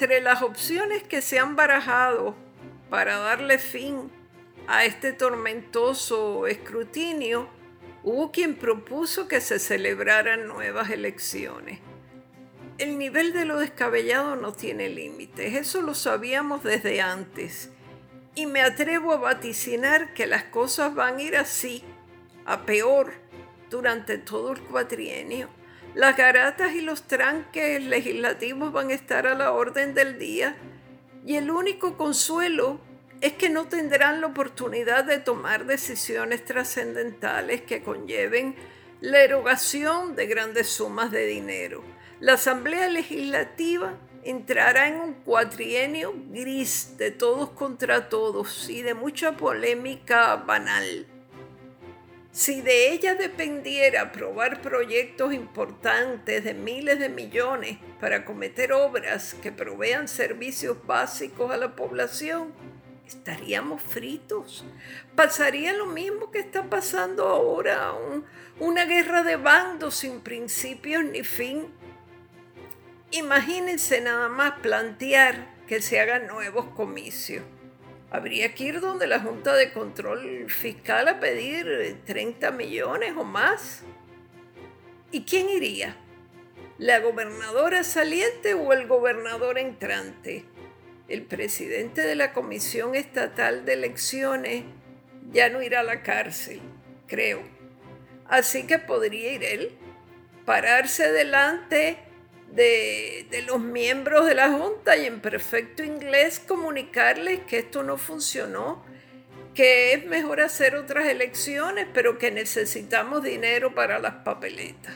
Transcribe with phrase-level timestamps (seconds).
[0.00, 2.36] Entre las opciones que se han barajado
[2.88, 4.12] para darle fin
[4.68, 7.48] a este tormentoso escrutinio,
[8.04, 11.80] hubo quien propuso que se celebraran nuevas elecciones.
[12.78, 17.72] El nivel de lo descabellado no tiene límites, eso lo sabíamos desde antes.
[18.36, 21.82] Y me atrevo a vaticinar que las cosas van a ir así,
[22.46, 23.14] a peor,
[23.68, 25.57] durante todo el cuatrienio.
[25.94, 30.56] Las garatas y los tranques legislativos van a estar a la orden del día
[31.26, 32.80] y el único consuelo
[33.20, 38.54] es que no tendrán la oportunidad de tomar decisiones trascendentales que conlleven
[39.00, 41.82] la erogación de grandes sumas de dinero.
[42.20, 49.36] La Asamblea Legislativa entrará en un cuatrienio gris de todos contra todos y de mucha
[49.36, 51.06] polémica banal.
[52.30, 59.50] Si de ella dependiera aprobar proyectos importantes de miles de millones para cometer obras que
[59.50, 62.52] provean servicios básicos a la población,
[63.06, 64.64] estaríamos fritos.
[65.16, 67.94] Pasaría lo mismo que está pasando ahora,
[68.60, 71.66] una guerra de bandos sin principios ni fin.
[73.10, 77.42] Imagínense nada más plantear que se hagan nuevos comicios.
[78.10, 83.82] Habría que ir donde la Junta de Control Fiscal a pedir 30 millones o más.
[85.12, 85.96] ¿Y quién iría?
[86.78, 90.44] ¿La gobernadora saliente o el gobernador entrante?
[91.08, 94.64] el presidente de la Comisión Estatal de Elecciones
[95.32, 96.60] ya no irá a la cárcel,
[97.06, 97.42] creo.
[98.28, 99.72] Así que podría ir él,
[100.44, 101.96] pararse delante
[102.52, 108.84] de, los miembros de la Junta y en perfecto inglés comunicarles que esto no funcionó,
[109.54, 114.94] que es mejor hacer otras elecciones, pero que necesitamos dinero para las papeletas.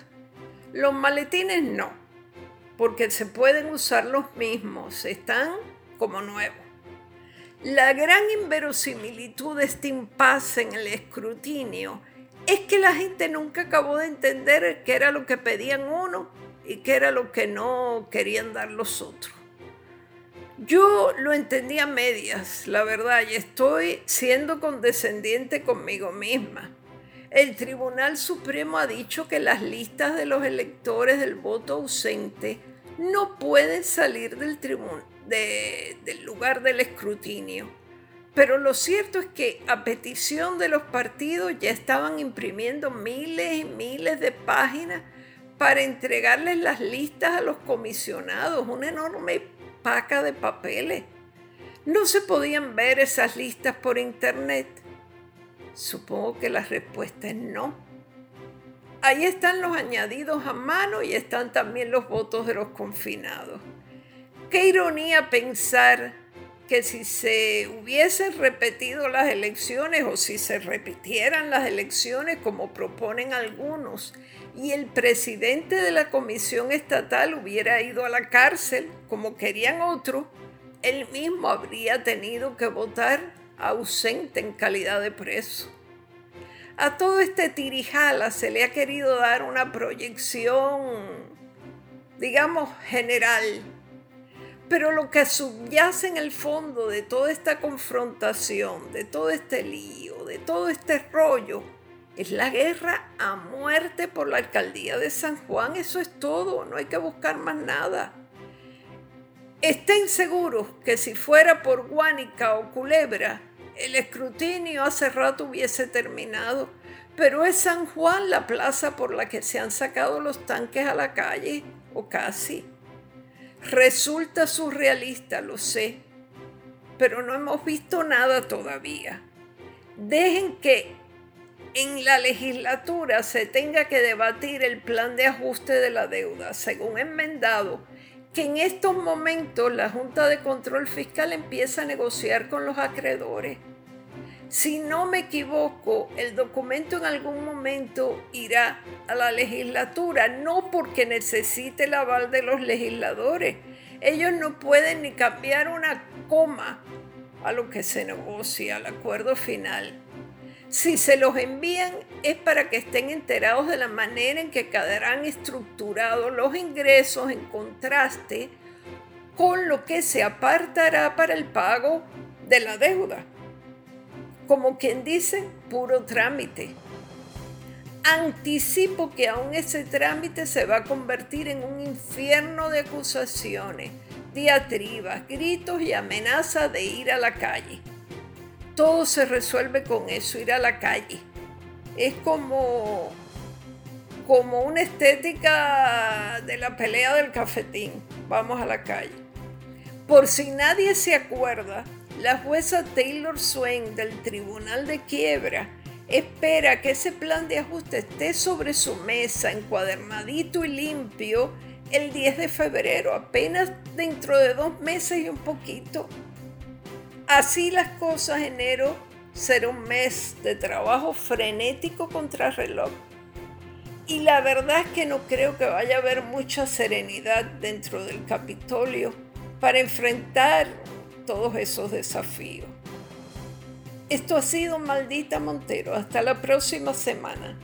[0.73, 1.93] Los maletines no,
[2.77, 5.51] porque se pueden usar los mismos, están
[5.99, 6.55] como nuevo.
[7.63, 12.01] La gran inverosimilitud de este impasse en el escrutinio
[12.47, 16.79] es que la gente nunca acabó de entender qué era lo que pedían uno y
[16.79, 19.35] qué era lo que no querían dar los otros.
[20.59, 26.71] Yo lo entendí a medias, la verdad, y estoy siendo condescendiente conmigo misma.
[27.31, 32.61] El Tribunal Supremo ha dicho que las listas de los electores del voto ausente
[32.99, 37.71] no pueden salir del, tribunal del lugar del escrutinio.
[38.35, 43.65] Pero lo cierto es que a petición de los partidos ya estaban imprimiendo miles y
[43.65, 45.03] miles de páginas
[45.63, 49.43] para entregarles las listas a los comisionados, una enorme
[49.85, 51.05] paca de papeles.
[51.87, 54.67] No se podían ver esas listas por internet.
[55.73, 57.77] Supongo que la respuesta es no.
[59.03, 63.61] Ahí están los añadidos a mano y están también los votos de los confinados.
[64.51, 66.13] Qué ironía pensar
[66.73, 73.35] que si se hubiesen repetido las elecciones o si se repitieran las elecciones como proponen
[73.35, 74.15] algunos
[74.57, 80.25] y el presidente de la comisión estatal hubiera ido a la cárcel como querían otros,
[80.81, 85.71] él mismo habría tenido que votar ausente en calidad de preso.
[86.79, 90.81] A todo este tirijala se le ha querido dar una proyección,
[92.19, 93.63] digamos, general
[94.73, 100.25] pero lo que subyace en el fondo de toda esta confrontación, de todo este lío,
[100.25, 101.63] de todo este rollo,
[102.17, 105.77] es la guerra a muerte por la alcaldía de San Juan.
[105.77, 108.15] Eso es todo, no hay que buscar más nada.
[109.61, 113.43] Estén seguros que si fuera por Guánica o Culebra,
[113.77, 116.71] el escrutinio hace rato hubiese terminado,
[117.15, 120.95] pero es San Juan la plaza por la que se han sacado los tanques a
[120.95, 121.63] la calle,
[121.93, 122.72] o casi.
[123.71, 125.99] Resulta surrealista, lo sé,
[126.99, 129.23] pero no hemos visto nada todavía.
[129.97, 130.97] Dejen que
[131.75, 136.99] en la legislatura se tenga que debatir el plan de ajuste de la deuda, según
[136.99, 137.87] enmendado,
[138.35, 143.59] que en estos momentos la Junta de Control Fiscal empieza a negociar con los acreedores.
[144.53, 151.07] Si no me equivoco, el documento en algún momento irá a la legislatura, no porque
[151.07, 153.57] necesite el aval de los legisladores.
[154.03, 156.85] Ellos no pueden ni cambiar una coma
[157.43, 159.99] a lo que se negocia, al acuerdo final.
[160.69, 165.25] Si se los envían es para que estén enterados de la manera en que quedarán
[165.25, 168.51] estructurados los ingresos en contraste
[169.35, 172.03] con lo que se apartará para el pago
[172.47, 173.25] de la deuda
[174.53, 176.75] como quien dice, puro trámite.
[178.05, 183.93] Anticipo que aún ese trámite se va a convertir en un infierno de acusaciones,
[184.35, 187.81] diatribas, gritos y amenazas de ir a la calle.
[188.77, 191.19] Todo se resuelve con eso, ir a la calle.
[191.97, 193.11] Es como,
[194.27, 197.93] como una estética de la pelea del cafetín.
[198.29, 199.13] Vamos a la calle.
[200.07, 201.85] Por si nadie se acuerda,
[202.21, 205.69] la jueza Taylor Swain del Tribunal de Quiebra
[206.09, 211.53] espera que ese plan de ajuste esté sobre su mesa, encuadernadito y limpio,
[211.91, 216.09] el 10 de febrero, apenas dentro de dos meses y un poquito.
[217.27, 218.97] Así las cosas, enero
[219.33, 222.91] será un mes de trabajo frenético contra reloj.
[224.07, 228.25] Y la verdad es que no creo que vaya a haber mucha serenidad dentro del
[228.27, 229.15] Capitolio
[229.61, 230.67] para enfrentar
[231.25, 232.67] todos esos desafíos.
[234.09, 235.95] Esto ha sido Maldita Montero.
[235.95, 237.59] Hasta la próxima semana.